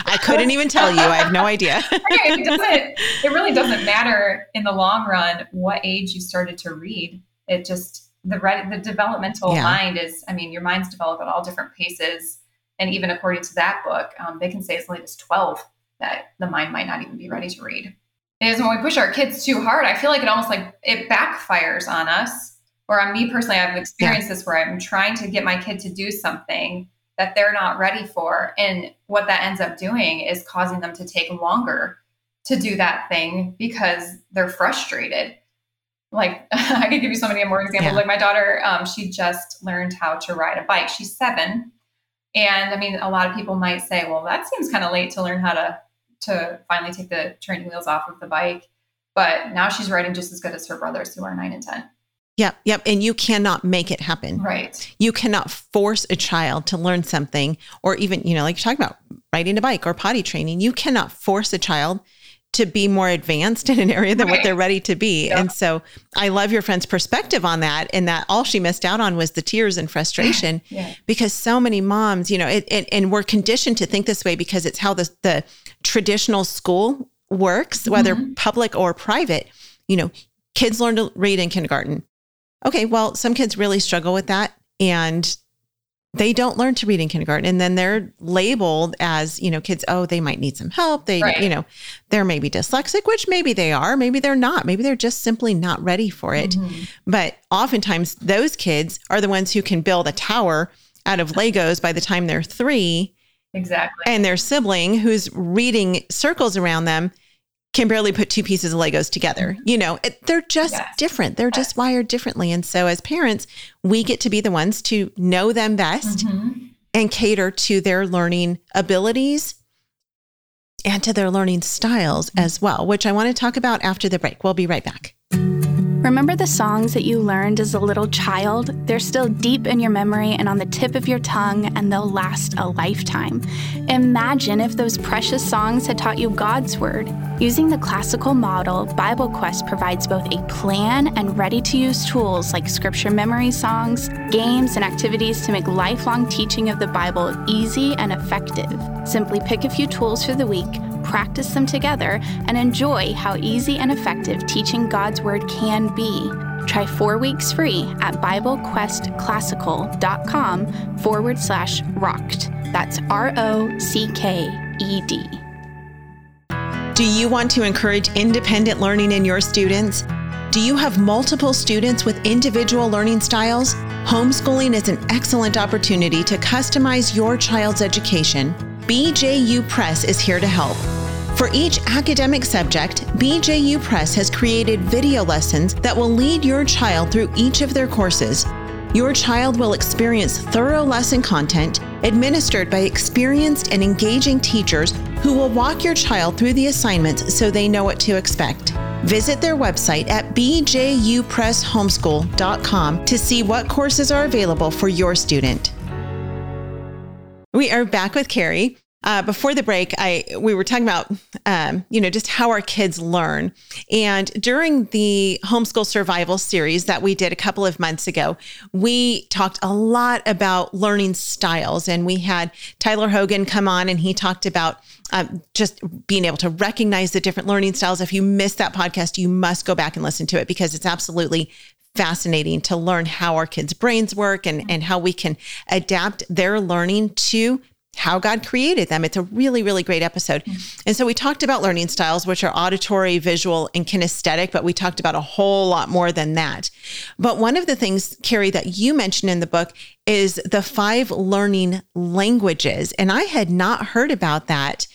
I 0.05 0.17
couldn't 0.21 0.51
even 0.51 0.67
tell 0.67 0.91
you. 0.91 0.99
I 0.99 1.15
have 1.15 1.31
no 1.31 1.45
idea. 1.45 1.81
it 1.91 2.45
doesn't 2.45 2.99
it 3.23 3.31
really 3.33 3.53
doesn't 3.53 3.85
matter 3.85 4.47
in 4.53 4.63
the 4.63 4.71
long 4.71 5.07
run 5.07 5.47
what 5.51 5.81
age 5.83 6.13
you 6.13 6.21
started 6.21 6.57
to 6.59 6.73
read. 6.73 7.21
It 7.47 7.65
just 7.65 8.11
the 8.25 8.39
red, 8.39 8.69
the 8.69 8.77
developmental 8.77 9.53
yeah. 9.53 9.63
mind 9.63 9.97
is 9.97 10.23
I 10.27 10.33
mean, 10.33 10.51
your 10.51 10.61
minds 10.61 10.89
develop 10.89 11.21
at 11.21 11.27
all 11.27 11.43
different 11.43 11.73
paces. 11.75 12.39
And 12.79 12.93
even 12.93 13.09
according 13.09 13.43
to 13.43 13.55
that 13.55 13.81
book, 13.85 14.11
um, 14.19 14.39
they 14.39 14.49
can 14.49 14.61
say 14.61 14.77
as 14.77 14.87
late 14.87 15.01
as 15.01 15.15
12 15.17 15.61
that 15.99 16.27
the 16.39 16.47
mind 16.49 16.71
might 16.71 16.87
not 16.87 17.01
even 17.01 17.17
be 17.17 17.29
ready 17.29 17.49
to 17.49 17.61
read. 17.61 17.93
Is 18.41 18.61
when 18.61 18.69
we 18.69 18.81
push 18.81 18.95
our 18.95 19.11
kids 19.11 19.43
too 19.43 19.61
hard, 19.61 19.83
I 19.83 19.97
feel 19.97 20.09
like 20.09 20.21
it 20.21 20.29
almost 20.29 20.49
like 20.49 20.73
it 20.83 21.09
backfires 21.09 21.89
on 21.89 22.07
us 22.07 22.58
or 22.89 22.99
on 22.99 23.13
me 23.13 23.29
personally, 23.29 23.57
I've 23.57 23.77
experienced 23.77 24.27
yeah. 24.27 24.33
this 24.33 24.45
where 24.45 24.57
I'm 24.57 24.79
trying 24.79 25.15
to 25.17 25.27
get 25.29 25.43
my 25.43 25.61
kid 25.61 25.79
to 25.81 25.89
do 25.89 26.09
something 26.09 26.89
that 27.19 27.35
they're 27.35 27.53
not 27.53 27.77
ready 27.77 28.07
for. 28.07 28.53
And 28.57 28.91
what 29.05 29.27
that 29.27 29.43
ends 29.43 29.61
up 29.61 29.77
doing 29.77 30.21
is 30.21 30.43
causing 30.47 30.79
them 30.79 30.93
to 30.93 31.05
take 31.05 31.31
longer 31.31 31.99
to 32.45 32.55
do 32.55 32.75
that 32.77 33.07
thing 33.07 33.53
because 33.59 34.17
they're 34.31 34.49
frustrated. 34.49 35.35
Like 36.11 36.47
I 36.51 36.87
could 36.89 37.01
give 37.01 37.11
you 37.11 37.15
so 37.15 37.27
many 37.27 37.45
more 37.45 37.61
examples. 37.61 37.91
Yeah. 37.91 37.95
Like 37.95 38.07
my 38.07 38.17
daughter, 38.17 38.59
um, 38.65 38.87
she 38.87 39.09
just 39.11 39.63
learned 39.63 39.93
how 39.93 40.15
to 40.15 40.33
ride 40.33 40.57
a 40.57 40.63
bike. 40.63 40.89
She's 40.89 41.15
seven. 41.15 41.71
And 42.33 42.73
I 42.73 42.77
mean, 42.77 42.95
a 42.99 43.09
lot 43.09 43.29
of 43.29 43.35
people 43.35 43.53
might 43.55 43.83
say, 43.83 44.05
well, 44.09 44.23
that 44.23 44.47
seems 44.47 44.71
kind 44.71 44.83
of 44.83 44.91
late 44.91 45.11
to 45.11 45.21
learn 45.21 45.41
how 45.41 45.53
to 45.53 45.79
to 46.21 46.59
finally 46.67 46.91
take 46.91 47.09
the 47.09 47.35
training 47.39 47.69
wheels 47.69 47.85
off 47.85 48.09
of 48.09 48.19
the 48.19 48.27
bike. 48.27 48.67
But 49.13 49.51
now 49.51 49.69
she's 49.69 49.91
riding 49.91 50.13
just 50.13 50.33
as 50.33 50.39
good 50.39 50.53
as 50.53 50.67
her 50.67 50.77
brothers 50.77 51.13
who 51.13 51.23
are 51.23 51.35
nine 51.35 51.53
and 51.53 51.63
10. 51.63 51.87
Yep, 52.39 52.55
yep. 52.63 52.81
And 52.85 53.03
you 53.03 53.13
cannot 53.13 53.65
make 53.65 53.91
it 53.91 53.99
happen. 53.99 54.41
Right. 54.41 54.95
You 54.97 55.11
cannot 55.11 55.51
force 55.51 56.05
a 56.09 56.15
child 56.15 56.67
to 56.67 56.77
learn 56.77 57.03
something 57.03 57.57
or 57.83 57.97
even, 57.97 58.21
you 58.21 58.33
know, 58.33 58.43
like 58.43 58.55
you're 58.55 58.63
talking 58.63 58.85
about 58.85 58.95
riding 59.33 59.57
a 59.57 59.61
bike 59.61 59.85
or 59.85 59.93
potty 59.93 60.23
training. 60.23 60.61
You 60.61 60.71
cannot 60.71 61.11
force 61.11 61.51
a 61.51 61.57
child 61.57 61.99
to 62.53 62.65
be 62.65 62.87
more 62.87 63.09
advanced 63.09 63.69
in 63.69 63.77
an 63.77 63.91
area 63.91 64.15
than 64.15 64.27
right. 64.27 64.37
what 64.37 64.43
they're 64.43 64.55
ready 64.55 64.79
to 64.79 64.95
be. 64.95 65.27
Yeah. 65.27 65.41
And 65.41 65.51
so 65.51 65.81
I 66.15 66.29
love 66.29 66.53
your 66.53 66.61
friend's 66.61 66.85
perspective 66.85 67.43
on 67.43 67.59
that 67.59 67.89
and 67.91 68.07
that 68.07 68.25
all 68.29 68.45
she 68.45 68.61
missed 68.61 68.85
out 68.85 69.01
on 69.01 69.17
was 69.17 69.31
the 69.31 69.41
tears 69.41 69.77
and 69.77 69.91
frustration 69.91 70.61
yeah. 70.69 70.93
because 71.07 71.33
so 71.33 71.59
many 71.59 71.81
moms, 71.81 72.31
you 72.31 72.37
know, 72.37 72.47
it, 72.47 72.63
it, 72.71 72.87
and 72.93 73.11
we're 73.11 73.21
conditioned 73.21 73.77
to 73.79 73.85
think 73.85 74.05
this 74.05 74.23
way 74.23 74.37
because 74.37 74.65
it's 74.65 74.79
how 74.79 74.93
the, 74.93 75.09
the 75.23 75.43
traditional 75.83 76.45
school 76.45 77.09
works, 77.29 77.85
whether 77.85 78.15
mm-hmm. 78.15 78.33
public 78.35 78.77
or 78.77 78.93
private. 78.93 79.49
You 79.89 79.97
know, 79.97 80.11
kids 80.55 80.79
learn 80.79 80.95
to 80.95 81.11
read 81.15 81.39
in 81.39 81.49
kindergarten 81.49 82.03
Okay, 82.65 82.85
well, 82.85 83.15
some 83.15 83.33
kids 83.33 83.57
really 83.57 83.79
struggle 83.79 84.13
with 84.13 84.27
that 84.27 84.53
and 84.79 85.37
they 86.15 86.33
don't 86.33 86.57
learn 86.57 86.73
to 86.73 86.87
read 86.87 86.99
in 86.99 87.07
kindergarten 87.07 87.45
and 87.45 87.61
then 87.61 87.75
they're 87.75 88.11
labeled 88.19 88.95
as, 88.99 89.39
you 89.39 89.51
know, 89.51 89.61
kids, 89.61 89.85
oh, 89.87 90.05
they 90.07 90.19
might 90.19 90.39
need 90.39 90.57
some 90.57 90.71
help. 90.71 91.05
They, 91.05 91.21
right. 91.21 91.39
you 91.39 91.49
know, 91.49 91.65
they're 92.09 92.25
maybe 92.25 92.49
dyslexic, 92.49 93.05
which 93.05 93.27
maybe 93.27 93.53
they 93.53 93.71
are, 93.71 93.95
maybe 93.95 94.19
they're 94.19 94.35
not. 94.35 94.65
Maybe 94.65 94.81
they're 94.81 94.95
just 94.95 95.21
simply 95.21 95.53
not 95.53 95.81
ready 95.83 96.09
for 96.09 96.33
it. 96.33 96.51
Mm-hmm. 96.51 96.83
But 97.05 97.35
oftentimes 97.51 98.15
those 98.15 98.55
kids 98.55 98.99
are 99.11 99.21
the 99.21 99.29
ones 99.29 99.53
who 99.53 99.61
can 99.61 99.81
build 99.81 100.07
a 100.07 100.11
tower 100.11 100.71
out 101.05 101.19
of 101.19 101.33
Legos 101.33 101.79
by 101.81 101.93
the 101.93 102.01
time 102.01 102.25
they're 102.25 102.43
3. 102.43 103.13
Exactly. 103.53 104.03
And 104.05 104.25
their 104.25 104.37
sibling 104.37 104.97
who's 104.99 105.31
reading 105.33 106.05
circles 106.09 106.57
around 106.57 106.85
them 106.85 107.11
can 107.73 107.87
barely 107.87 108.11
put 108.11 108.29
two 108.29 108.43
pieces 108.43 108.73
of 108.73 108.79
Legos 108.79 109.09
together. 109.09 109.57
You 109.63 109.77
know, 109.77 109.99
it, 110.03 110.25
they're 110.25 110.41
just 110.41 110.73
yes. 110.73 110.95
different. 110.97 111.37
They're 111.37 111.51
just 111.51 111.77
wired 111.77 112.07
differently. 112.07 112.51
And 112.51 112.65
so 112.65 112.87
as 112.87 112.99
parents, 113.01 113.45
we 113.83 114.03
get 114.03 114.19
to 114.21 114.29
be 114.29 114.41
the 114.41 114.51
ones 114.51 114.81
to 114.83 115.11
know 115.17 115.53
them 115.53 115.75
best 115.75 116.25
mm-hmm. 116.25 116.67
and 116.93 117.11
cater 117.11 117.51
to 117.51 117.81
their 117.81 118.07
learning 118.07 118.59
abilities 118.73 119.55
and 120.83 121.03
to 121.03 121.13
their 121.13 121.29
learning 121.29 121.61
styles 121.61 122.29
mm-hmm. 122.31 122.39
as 122.39 122.61
well, 122.61 122.87
which 122.87 123.05
I 123.05 123.11
want 123.11 123.27
to 123.27 123.39
talk 123.39 123.55
about 123.55 123.83
after 123.83 124.09
the 124.09 124.19
break. 124.19 124.43
We'll 124.43 124.53
be 124.53 124.67
right 124.67 124.83
back. 124.83 125.15
Remember 126.01 126.35
the 126.35 126.47
songs 126.47 126.93
that 126.93 127.03
you 127.03 127.19
learned 127.19 127.59
as 127.59 127.73
a 127.73 127.79
little 127.79 128.07
child? 128.07 128.71
They're 128.87 128.99
still 128.99 129.27
deep 129.27 129.67
in 129.67 129.81
your 129.81 129.91
memory 129.91 130.31
and 130.31 130.47
on 130.47 130.57
the 130.57 130.65
tip 130.65 130.95
of 130.95 131.09
your 131.09 131.19
tongue, 131.19 131.77
and 131.77 131.91
they'll 131.91 132.09
last 132.09 132.57
a 132.57 132.69
lifetime. 132.69 133.41
Imagine 133.89 134.61
if 134.61 134.77
those 134.77 134.97
precious 134.97 135.47
songs 135.47 135.85
had 135.85 135.97
taught 135.97 136.17
you 136.17 136.29
God's 136.29 136.77
Word. 136.77 137.13
Using 137.39 137.69
the 137.69 137.77
classical 137.77 138.33
model, 138.33 138.85
Bible 138.85 139.29
Quest 139.29 139.65
provides 139.65 140.05
both 140.05 140.25
a 140.33 140.43
plan 140.47 141.17
and 141.17 141.37
ready 141.37 141.61
to 141.61 141.77
use 141.77 142.05
tools 142.05 142.51
like 142.51 142.67
scripture 142.67 143.11
memory 143.11 143.51
songs, 143.51 144.09
games, 144.29 144.75
and 144.75 144.83
activities 144.83 145.45
to 145.45 145.51
make 145.51 145.67
lifelong 145.67 146.27
teaching 146.27 146.69
of 146.69 146.79
the 146.79 146.87
Bible 146.87 147.33
easy 147.47 147.95
and 147.95 148.11
effective. 148.11 148.69
Simply 149.05 149.39
pick 149.45 149.63
a 149.63 149.69
few 149.69 149.87
tools 149.87 150.25
for 150.25 150.35
the 150.35 150.45
week 150.45 150.67
practice 151.09 151.53
them 151.53 151.65
together, 151.65 152.21
and 152.47 152.57
enjoy 152.57 153.13
how 153.13 153.35
easy 153.37 153.79
and 153.79 153.91
effective 153.91 154.45
teaching 154.45 154.87
God's 154.87 155.21
Word 155.21 155.49
can 155.49 155.87
be. 155.95 156.29
Try 156.67 156.85
four 156.85 157.17
weeks 157.17 157.51
free 157.51 157.85
at 157.99 158.13
BibleQuestClassical.com 158.15 160.97
forward 160.99 161.39
slash 161.39 161.81
rocked. 161.95 162.51
That's 162.71 162.99
R 163.09 163.33
O 163.37 163.75
C 163.79 164.11
K 164.13 164.51
E 164.79 165.01
D. 165.07 165.27
Do 166.99 167.09
you 167.09 167.29
want 167.29 167.49
to 167.51 167.63
encourage 167.63 168.13
independent 168.17 168.81
learning 168.81 169.13
in 169.13 169.23
your 169.23 169.39
students? 169.39 170.03
Do 170.51 170.59
you 170.59 170.75
have 170.75 170.99
multiple 170.99 171.53
students 171.53 172.03
with 172.03 172.25
individual 172.25 172.89
learning 172.89 173.21
styles? 173.21 173.73
Homeschooling 174.03 174.73
is 174.73 174.89
an 174.89 174.99
excellent 175.09 175.55
opportunity 175.55 176.25
to 176.25 176.37
customize 176.39 177.15
your 177.15 177.37
child's 177.37 177.81
education. 177.81 178.53
BJU 178.81 179.65
Press 179.69 180.03
is 180.03 180.19
here 180.19 180.41
to 180.41 180.45
help. 180.45 180.75
For 181.37 181.49
each 181.53 181.79
academic 181.87 182.43
subject, 182.43 183.05
BJU 183.17 183.81
Press 183.81 184.13
has 184.15 184.29
created 184.29 184.81
video 184.81 185.23
lessons 185.23 185.75
that 185.75 185.95
will 185.95 186.11
lead 186.11 186.43
your 186.43 186.65
child 186.65 187.13
through 187.13 187.31
each 187.33 187.61
of 187.61 187.73
their 187.73 187.87
courses. 187.87 188.45
Your 188.93 189.13
child 189.13 189.57
will 189.57 189.71
experience 189.71 190.39
thorough 190.39 190.83
lesson 190.83 191.21
content 191.21 191.79
administered 192.03 192.69
by 192.69 192.79
experienced 192.79 193.71
and 193.71 193.81
engaging 193.81 194.41
teachers 194.41 194.91
who 195.21 195.33
will 195.33 195.49
walk 195.49 195.83
your 195.83 195.93
child 195.93 196.37
through 196.37 196.53
the 196.53 196.67
assignments 196.67 197.33
so 197.33 197.51
they 197.51 197.67
know 197.67 197.83
what 197.83 197.99
to 198.01 198.15
expect. 198.15 198.73
Visit 199.03 199.41
their 199.41 199.55
website 199.55 200.07
at 200.09 200.35
bjupresshomeschool.com 200.35 203.05
to 203.05 203.17
see 203.17 203.43
what 203.43 203.69
courses 203.69 204.11
are 204.11 204.25
available 204.25 204.71
for 204.71 204.87
your 204.87 205.15
student. 205.15 205.73
We 207.53 207.71
are 207.71 207.85
back 207.85 208.13
with 208.13 208.27
Carrie. 208.27 208.77
Uh, 209.01 209.21
before 209.21 209.55
the 209.55 209.63
break, 209.63 209.93
I 209.97 210.25
we 210.37 210.53
were 210.53 210.65
talking 210.65 210.83
about 210.83 211.09
um, 211.45 211.85
you 211.89 212.01
know 212.01 212.09
just 212.09 212.27
how 212.27 212.49
our 212.49 212.59
kids 212.59 212.99
learn, 212.99 213.53
and 213.89 214.29
during 214.41 214.85
the 214.85 215.39
homeschool 215.45 215.85
survival 215.85 216.37
series 216.37 216.83
that 216.85 217.01
we 217.01 217.15
did 217.15 217.31
a 217.31 217.35
couple 217.35 217.65
of 217.65 217.79
months 217.79 218.07
ago, 218.07 218.35
we 218.73 219.25
talked 219.27 219.57
a 219.61 219.73
lot 219.73 220.21
about 220.25 220.73
learning 220.73 221.13
styles, 221.13 221.87
and 221.87 222.05
we 222.05 222.17
had 222.17 222.51
Tyler 222.79 223.07
Hogan 223.07 223.45
come 223.45 223.69
on, 223.69 223.87
and 223.87 224.01
he 224.01 224.13
talked 224.13 224.45
about 224.45 224.79
um, 225.13 225.41
just 225.53 225.79
being 226.07 226.25
able 226.25 226.37
to 226.37 226.49
recognize 226.49 227.11
the 227.11 227.21
different 227.21 227.47
learning 227.47 227.75
styles. 227.75 228.01
If 228.01 228.11
you 228.11 228.21
missed 228.21 228.57
that 228.57 228.73
podcast, 228.73 229.17
you 229.17 229.29
must 229.29 229.65
go 229.65 229.75
back 229.75 229.95
and 229.95 230.03
listen 230.03 230.27
to 230.27 230.39
it 230.39 230.47
because 230.47 230.75
it's 230.75 230.85
absolutely 230.85 231.49
fascinating 231.95 232.61
to 232.61 232.75
learn 232.75 233.05
how 233.05 233.37
our 233.37 233.47
kids' 233.47 233.73
brains 233.73 234.13
work 234.13 234.45
and, 234.45 234.69
and 234.69 234.83
how 234.83 234.99
we 234.99 235.13
can 235.13 235.37
adapt 235.69 236.23
their 236.29 236.59
learning 236.59 237.09
to 237.15 237.61
how 237.99 238.17
God 238.17 238.47
created 238.47 238.87
them. 238.87 239.03
It's 239.03 239.17
a 239.17 239.23
really, 239.23 239.61
really 239.61 239.83
great 239.83 240.01
episode. 240.01 240.45
Mm-hmm. 240.45 240.81
And 240.87 240.95
so 240.95 241.05
we 241.05 241.13
talked 241.13 241.43
about 241.43 241.61
learning 241.61 241.89
styles, 241.89 242.25
which 242.25 242.45
are 242.45 242.55
auditory, 242.55 243.19
visual, 243.19 243.69
and 243.75 243.85
kinesthetic, 243.85 244.51
but 244.51 244.63
we 244.63 244.71
talked 244.71 245.01
about 245.01 245.15
a 245.15 245.21
whole 245.21 245.67
lot 245.67 245.89
more 245.89 246.13
than 246.13 246.33
that. 246.35 246.71
But 247.19 247.37
one 247.37 247.57
of 247.57 247.65
the 247.65 247.75
things, 247.75 248.15
Carrie, 248.23 248.51
that 248.51 248.77
you 248.77 248.93
mentioned 248.93 249.29
in 249.29 249.41
the 249.41 249.47
book 249.47 249.73
is 250.05 250.35
the 250.49 250.61
five 250.61 251.11
learning 251.11 251.81
languages. 251.93 252.93
And 252.93 253.11
I 253.11 253.23
had 253.23 253.49
not 253.49 253.87
heard 253.87 254.11
about 254.11 254.47
that 254.47 254.87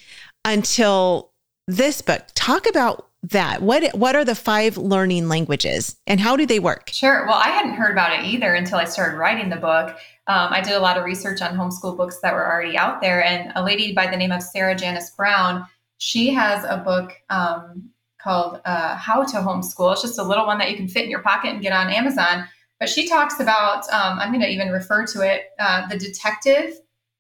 until 0.43 1.33
this 1.69 2.01
book. 2.01 2.23
Talk 2.35 2.67
about 2.67 3.09
that. 3.31 3.62
What 3.62 3.95
what 3.95 4.16
are 4.16 4.25
the 4.25 4.35
five 4.35 4.76
learning 4.76 5.28
languages 5.28 5.97
and 6.07 6.21
how 6.21 6.37
do 6.37 6.47
they 6.47 6.59
work? 6.59 6.90
Sure. 6.93 7.26
Well, 7.26 7.37
I 7.37 7.49
hadn't 7.49 7.75
heard 7.75 7.93
about 7.93 8.19
it 8.19 8.25
either 8.26 8.54
until 8.54 8.78
I 8.78 8.85
started 8.85 9.16
writing 9.16 9.49
the 9.49 9.57
book 9.57 9.97
um, 10.26 10.49
I 10.52 10.62
did 10.62 10.73
a 10.73 10.81
lot 10.81 10.97
of 10.97 11.04
research 11.04 11.43
on 11.43 11.57
homeschool 11.57 11.97
books 11.97 12.19
that 12.21 12.33
were 12.33 12.50
already 12.50 12.78
out 12.78 13.00
there. 13.00 13.23
And 13.23 13.52
a 13.54 13.62
lady 13.62 13.93
by 13.93 14.07
the 14.07 14.16
name 14.16 14.33
of 14.33 14.43
Sarah 14.43 14.75
Janisse 14.75 15.14
Brown, 15.14 15.66
she 15.99 16.33
has 16.33 16.64
a 16.64 16.78
book 16.78 17.12
um, 17.28 17.90
called 18.19 18.61
uh, 18.64 18.97
How 18.97 19.23
to 19.23 19.37
Homeschool. 19.37 19.93
It's 19.93 20.02
just 20.02 20.19
a 20.19 20.23
little 20.23 20.47
one 20.47 20.59
that 20.59 20.71
you 20.71 20.76
can 20.76 20.88
fit 20.88 21.04
in 21.04 21.11
your 21.11 21.23
pocket 21.23 21.50
and 21.50 21.61
get 21.61 21.75
on 21.75 21.90
Amazon. 21.90 22.49
But 22.81 22.88
she 22.88 23.07
talks 23.07 23.38
about, 23.38 23.88
um, 23.90 24.19
I'm 24.19 24.31
going 24.31 24.40
to 24.40 24.50
even 24.50 24.71
refer 24.71 25.07
to 25.07 25.21
it 25.21 25.50
uh, 25.59 25.87
the 25.88 25.99
detective, 25.99 26.75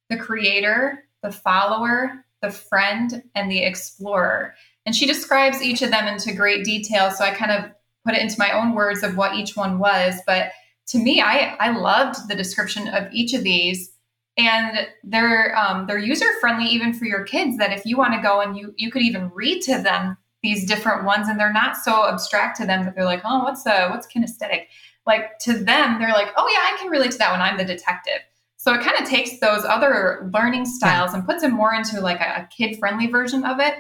the 0.08 0.16
creator, 0.16 1.04
the 1.22 1.30
follower, 1.30 2.24
the 2.40 2.50
friend, 2.50 3.22
and 3.34 3.50
the 3.50 3.62
explorer. 3.62 4.54
And 4.86 4.94
she 4.94 5.06
describes 5.06 5.62
each 5.62 5.82
of 5.82 5.90
them 5.90 6.06
into 6.06 6.34
great 6.34 6.64
detail. 6.64 7.10
So 7.10 7.24
I 7.24 7.30
kind 7.30 7.50
of 7.50 7.70
put 8.04 8.14
it 8.14 8.22
into 8.22 8.38
my 8.38 8.52
own 8.52 8.74
words 8.74 9.02
of 9.02 9.16
what 9.16 9.34
each 9.34 9.56
one 9.56 9.78
was. 9.78 10.20
But 10.26 10.52
to 10.88 10.98
me, 10.98 11.20
I 11.20 11.56
I 11.58 11.70
loved 11.70 12.28
the 12.28 12.34
description 12.34 12.88
of 12.88 13.12
each 13.12 13.32
of 13.32 13.42
these, 13.42 13.92
and 14.36 14.86
they're 15.02 15.56
um, 15.56 15.86
they're 15.86 15.98
user 15.98 16.26
friendly 16.40 16.66
even 16.66 16.92
for 16.92 17.06
your 17.06 17.24
kids. 17.24 17.56
That 17.56 17.72
if 17.72 17.86
you 17.86 17.96
want 17.96 18.14
to 18.14 18.20
go 18.20 18.40
and 18.40 18.56
you 18.56 18.74
you 18.76 18.90
could 18.90 19.02
even 19.02 19.30
read 19.34 19.62
to 19.62 19.80
them 19.80 20.16
these 20.42 20.66
different 20.66 21.04
ones, 21.04 21.28
and 21.28 21.40
they're 21.40 21.52
not 21.52 21.76
so 21.76 22.06
abstract 22.06 22.58
to 22.58 22.66
them 22.66 22.84
that 22.84 22.94
they're 22.94 23.04
like, 23.04 23.22
oh, 23.24 23.44
what's 23.44 23.62
the 23.62 23.88
what's 23.88 24.06
kinesthetic? 24.06 24.66
Like 25.06 25.38
to 25.40 25.52
them, 25.54 25.98
they're 25.98 26.12
like, 26.12 26.32
oh 26.36 26.48
yeah, 26.48 26.74
I 26.74 26.76
can 26.78 26.90
relate 26.90 27.12
to 27.12 27.18
that 27.18 27.32
when 27.32 27.42
I'm 27.42 27.56
the 27.56 27.64
detective. 27.64 28.20
So 28.56 28.72
it 28.72 28.82
kind 28.82 28.98
of 28.98 29.06
takes 29.06 29.40
those 29.40 29.64
other 29.64 30.30
learning 30.32 30.64
styles 30.64 31.12
and 31.12 31.26
puts 31.26 31.42
them 31.42 31.52
more 31.52 31.74
into 31.74 32.00
like 32.00 32.20
a, 32.20 32.42
a 32.42 32.48
kid 32.54 32.78
friendly 32.78 33.06
version 33.06 33.44
of 33.44 33.60
it. 33.60 33.74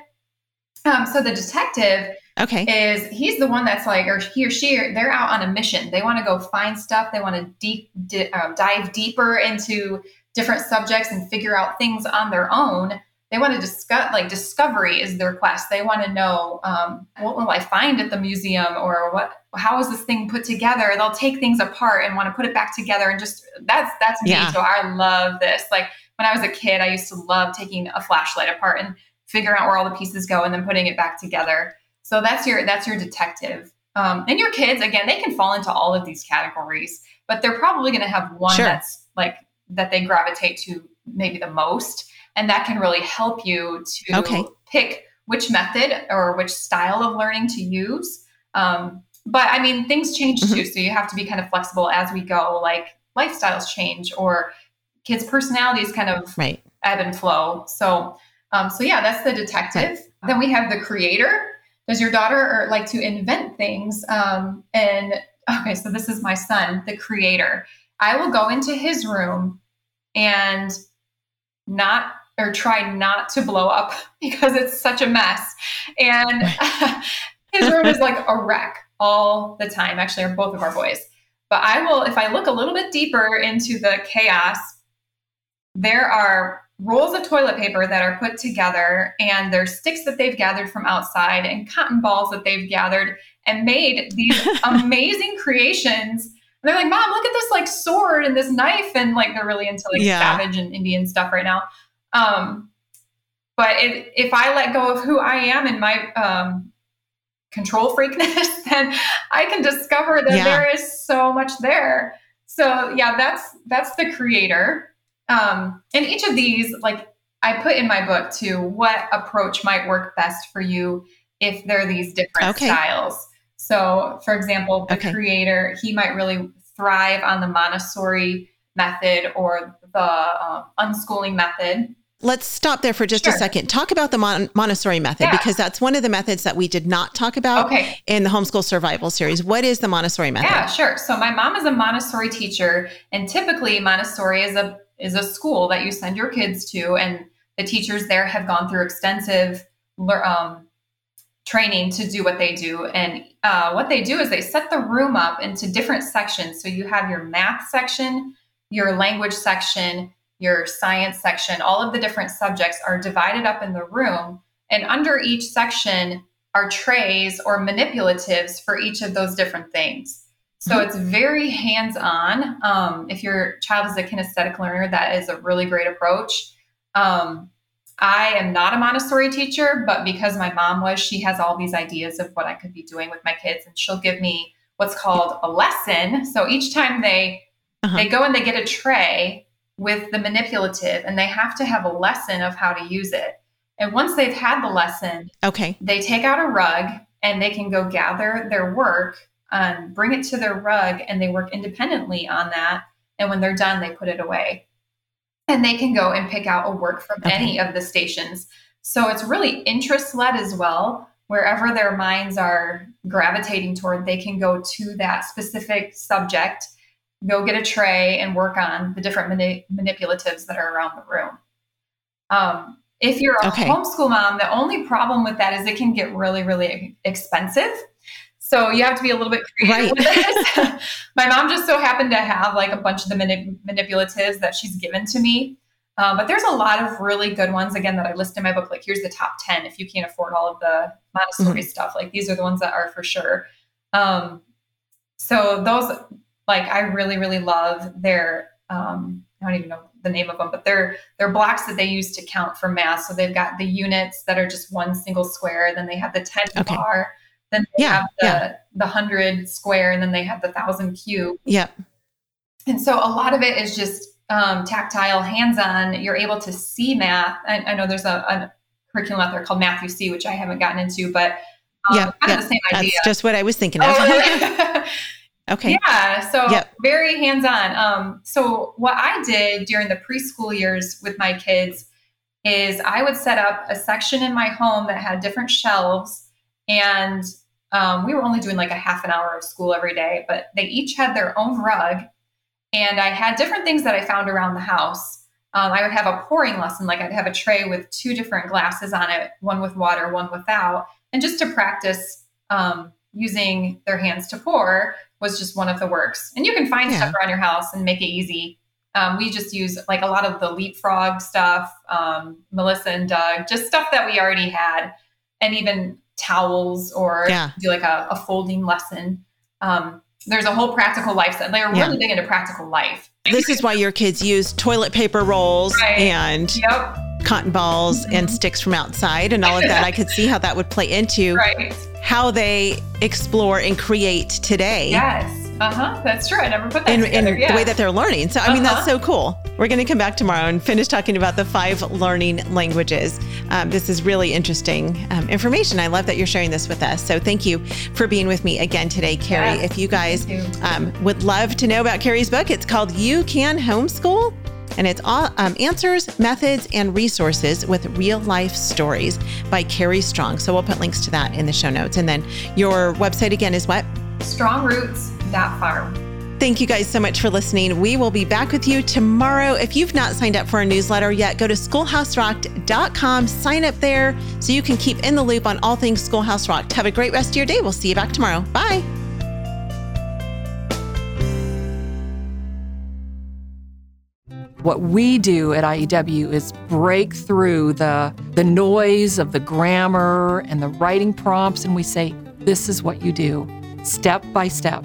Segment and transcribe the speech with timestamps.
[0.84, 2.64] Um, so the detective Okay.
[2.92, 5.90] Is he's the one that's like, or he or she, they're out on a mission.
[5.90, 7.12] They want to go find stuff.
[7.12, 10.02] They want to deep di- um, dive deeper into
[10.34, 13.00] different subjects and figure out things on their own.
[13.30, 15.70] They want to discuss, like discovery is their quest.
[15.70, 19.78] They want to know um, what will I find at the museum or what, how
[19.78, 20.92] is this thing put together?
[20.96, 24.20] They'll take things apart and want to put it back together and just that's that's
[24.22, 24.30] me.
[24.30, 24.52] Yeah.
[24.52, 25.64] So I love this.
[25.70, 25.86] Like
[26.16, 28.94] when I was a kid, I used to love taking a flashlight apart and
[29.34, 31.74] figuring out where all the pieces go and then putting it back together.
[32.02, 33.72] So that's your that's your detective.
[33.96, 37.58] Um, and your kids, again, they can fall into all of these categories, but they're
[37.58, 38.64] probably going to have one sure.
[38.64, 39.36] that's like
[39.68, 44.44] that they gravitate to maybe the most, and that can really help you to okay.
[44.70, 48.24] pick which method or which style of learning to use.
[48.54, 50.54] Um, but I mean, things change mm-hmm.
[50.54, 52.60] too, so you have to be kind of flexible as we go.
[52.62, 54.52] Like lifestyles change, or
[55.04, 56.60] kids' personalities kind of right.
[56.82, 57.64] ebb and flow.
[57.68, 58.18] So,
[58.52, 59.98] um, so yeah, that's the detective.
[59.98, 60.28] Right.
[60.28, 61.54] Then we have the creator,
[61.88, 64.04] does your daughter like to invent things?
[64.08, 65.14] Um, and
[65.60, 67.66] okay, so this is my son, the creator.
[68.00, 69.60] I will go into his room
[70.14, 70.76] and
[71.66, 75.54] not or try not to blow up because it's such a mess.
[75.98, 76.42] And
[77.52, 79.98] his room is like a wreck all the time.
[79.98, 81.00] Actually, are both of our boys.
[81.50, 84.58] But I will, if I look a little bit deeper into the chaos,
[85.74, 90.36] there are rolls of toilet paper that are put together and there's sticks that they've
[90.36, 93.16] gathered from outside and cotton balls that they've gathered
[93.46, 96.26] and made these amazing creations.
[96.26, 98.90] And they're like, Mom, look at this like sword and this knife.
[98.94, 100.18] And like they're really into like yeah.
[100.18, 101.62] savage and Indian stuff right now.
[102.12, 102.70] Um,
[103.56, 106.72] but it, if I let go of who I am and my um,
[107.52, 108.94] control freakness, then
[109.30, 110.44] I can discover that yeah.
[110.44, 112.14] there is so much there.
[112.46, 114.93] So yeah, that's that's the creator.
[115.28, 117.08] Um, and each of these, like
[117.42, 121.04] I put in my book too, what approach might work best for you
[121.40, 122.66] if there are these different okay.
[122.66, 123.28] styles.
[123.56, 125.12] So, for example, the okay.
[125.12, 131.94] creator, he might really thrive on the Montessori method or the um, unschooling method.
[132.20, 133.34] Let's stop there for just sure.
[133.34, 133.68] a second.
[133.68, 135.30] Talk about the Mon- Montessori method yeah.
[135.32, 137.98] because that's one of the methods that we did not talk about okay.
[138.06, 139.44] in the homeschool survival series.
[139.44, 140.48] What is the Montessori method?
[140.50, 140.96] Yeah, sure.
[140.96, 145.68] So my mom is a Montessori teacher, and typically Montessori is a is a school
[145.68, 147.24] that you send your kids to, and
[147.56, 149.66] the teachers there have gone through extensive
[149.98, 150.66] um,
[151.46, 152.86] training to do what they do.
[152.86, 156.62] And uh, what they do is they set the room up into different sections.
[156.62, 158.34] So you have your math section,
[158.70, 163.72] your language section, your science section, all of the different subjects are divided up in
[163.72, 164.40] the room.
[164.70, 166.24] And under each section
[166.54, 170.23] are trays or manipulatives for each of those different things.
[170.64, 172.58] So it's very hands on.
[172.62, 176.52] Um, if your child is a kinesthetic learner, that is a really great approach.
[176.94, 177.50] Um,
[177.98, 181.74] I am not a Montessori teacher, but because my mom was, she has all these
[181.74, 184.98] ideas of what I could be doing with my kids, and she'll give me what's
[184.98, 186.24] called a lesson.
[186.26, 187.42] So each time they
[187.82, 187.96] uh-huh.
[187.96, 189.44] they go and they get a tray,
[189.76, 193.40] with the manipulative and they have to have a lesson of how to use it.
[193.78, 197.70] And once they've had the lesson, okay, they take out a rug and they can
[197.70, 199.18] go gather their work
[199.52, 202.84] and bring it to their rug and they work independently on that.
[203.18, 204.66] And when they're done, they put it away.
[205.46, 207.34] And they can go and pick out a work from okay.
[207.34, 208.46] any of the stations.
[208.82, 211.08] So it's really interest led as well.
[211.26, 216.64] Wherever their minds are gravitating toward, they can go to that specific subject
[217.26, 221.04] go get a tray and work on the different mani- manipulatives that are around the
[221.08, 221.38] room.
[222.30, 223.64] Um, if you're a okay.
[223.64, 227.72] homeschool mom, the only problem with that is it can get really, really expensive.
[228.46, 229.92] So you have to be a little bit creative right.
[229.96, 230.82] with this.
[231.16, 234.54] My mom just so happened to have like a bunch of the manip- manipulatives that
[234.54, 235.56] she's given to me.
[235.96, 238.52] Um, but there's a lot of really good ones again that I list in my
[238.52, 238.70] book.
[238.70, 241.68] Like here's the top 10 if you can't afford all of the Montessori mm-hmm.
[241.68, 241.94] stuff.
[241.94, 243.46] Like these are the ones that are for sure.
[243.94, 244.42] Um,
[245.16, 245.90] so those
[246.46, 250.50] like I really, really love their um, I don't even know the name of them,
[250.50, 253.04] but they're they're blocks that they use to count for math.
[253.04, 256.20] So they've got the units that are just one single square, then they have the
[256.20, 256.74] 10 okay.
[256.74, 257.14] bar,
[257.54, 258.56] then they yeah, have the yeah.
[258.74, 261.38] the hundred square, and then they have the thousand cube.
[261.44, 261.78] Yep.
[262.66, 266.02] And so a lot of it is just um, tactile, hands-on.
[266.02, 267.38] You're able to see math.
[267.46, 268.52] I, I know there's a, a,
[268.90, 271.32] curriculum out there called Math-U-See, which I haven't gotten into, but
[271.90, 272.34] um, yeah, yeah.
[272.34, 272.92] of the same idea.
[272.94, 273.88] That's just what I was thinking of.
[273.90, 274.84] Oh.
[275.50, 275.76] Okay.
[275.84, 276.20] Yeah.
[276.30, 276.72] So yep.
[276.82, 277.76] very hands on.
[277.76, 281.84] Um, so what I did during the preschool years with my kids
[282.44, 286.28] is I would set up a section in my home that had different shelves,
[286.68, 287.24] and
[287.74, 290.46] um, we were only doing like a half an hour of school every day, but
[290.56, 292.04] they each had their own rug,
[292.72, 295.24] and I had different things that I found around the house.
[295.54, 298.48] Um, I would have a pouring lesson, like I'd have a tray with two different
[298.48, 303.98] glasses on it, one with water, one without, and just to practice um, using their
[303.98, 306.32] hands to pour was just one of the works.
[306.36, 306.98] And you can find yeah.
[306.98, 308.58] stuff around your house and make it easy.
[308.94, 313.48] Um, we just use like a lot of the leapfrog stuff, um, Melissa and Doug,
[313.48, 314.92] just stuff that we already had,
[315.40, 317.50] and even towels or yeah.
[317.60, 319.24] do like a, a folding lesson.
[319.60, 321.52] Um, there's a whole practical life set.
[321.52, 321.86] They're yeah.
[321.86, 323.10] really big into practical life.
[323.30, 325.98] This is why your kids use toilet paper rolls right.
[325.98, 326.96] and yep.
[327.24, 328.16] cotton balls mm-hmm.
[328.16, 329.84] and sticks from outside and all of that.
[329.84, 331.74] I could see how that would play into right
[332.04, 334.90] how they explore and create today.
[334.90, 335.50] Yes.
[335.58, 336.00] Uh huh.
[336.04, 336.38] That's true.
[336.38, 337.50] I never put that in, in yeah.
[337.50, 338.28] the way that they're learning.
[338.28, 338.54] So, I uh-huh.
[338.54, 338.98] mean, that's uh-huh.
[338.98, 339.38] so cool.
[339.58, 343.20] We're going to come back tomorrow and finish talking about the five learning languages.
[343.50, 345.78] Um, this is really interesting um, information.
[345.78, 347.02] I love that you're sharing this with us.
[347.02, 347.64] So, thank you
[347.94, 349.60] for being with me again today, Carrie.
[349.60, 349.70] Yes.
[349.70, 350.44] If you guys you.
[350.62, 354.34] Um, would love to know about Carrie's book, it's called You Can Homeschool
[354.76, 359.18] and it's all um, answers, methods, and resources with real life stories
[359.50, 360.38] by Carrie Strong.
[360.38, 361.96] So we'll put links to that in the show notes.
[361.96, 362.24] And then
[362.56, 363.84] your website again is what?
[364.18, 366.03] Strongroots.farm.
[366.44, 367.80] Thank you guys so much for listening.
[367.80, 369.54] We will be back with you tomorrow.
[369.54, 374.14] If you've not signed up for our newsletter yet, go to schoolhouserocked.com, sign up there
[374.40, 376.70] so you can keep in the loop on all things Schoolhouse Rocked.
[376.74, 377.62] Have a great rest of your day.
[377.62, 378.42] We'll see you back tomorrow.
[378.52, 378.82] Bye.
[384.60, 390.60] What we do at IEW is break through the, the noise of the grammar and
[390.60, 393.48] the writing prompts, and we say, this is what you do,
[393.82, 394.84] step by step.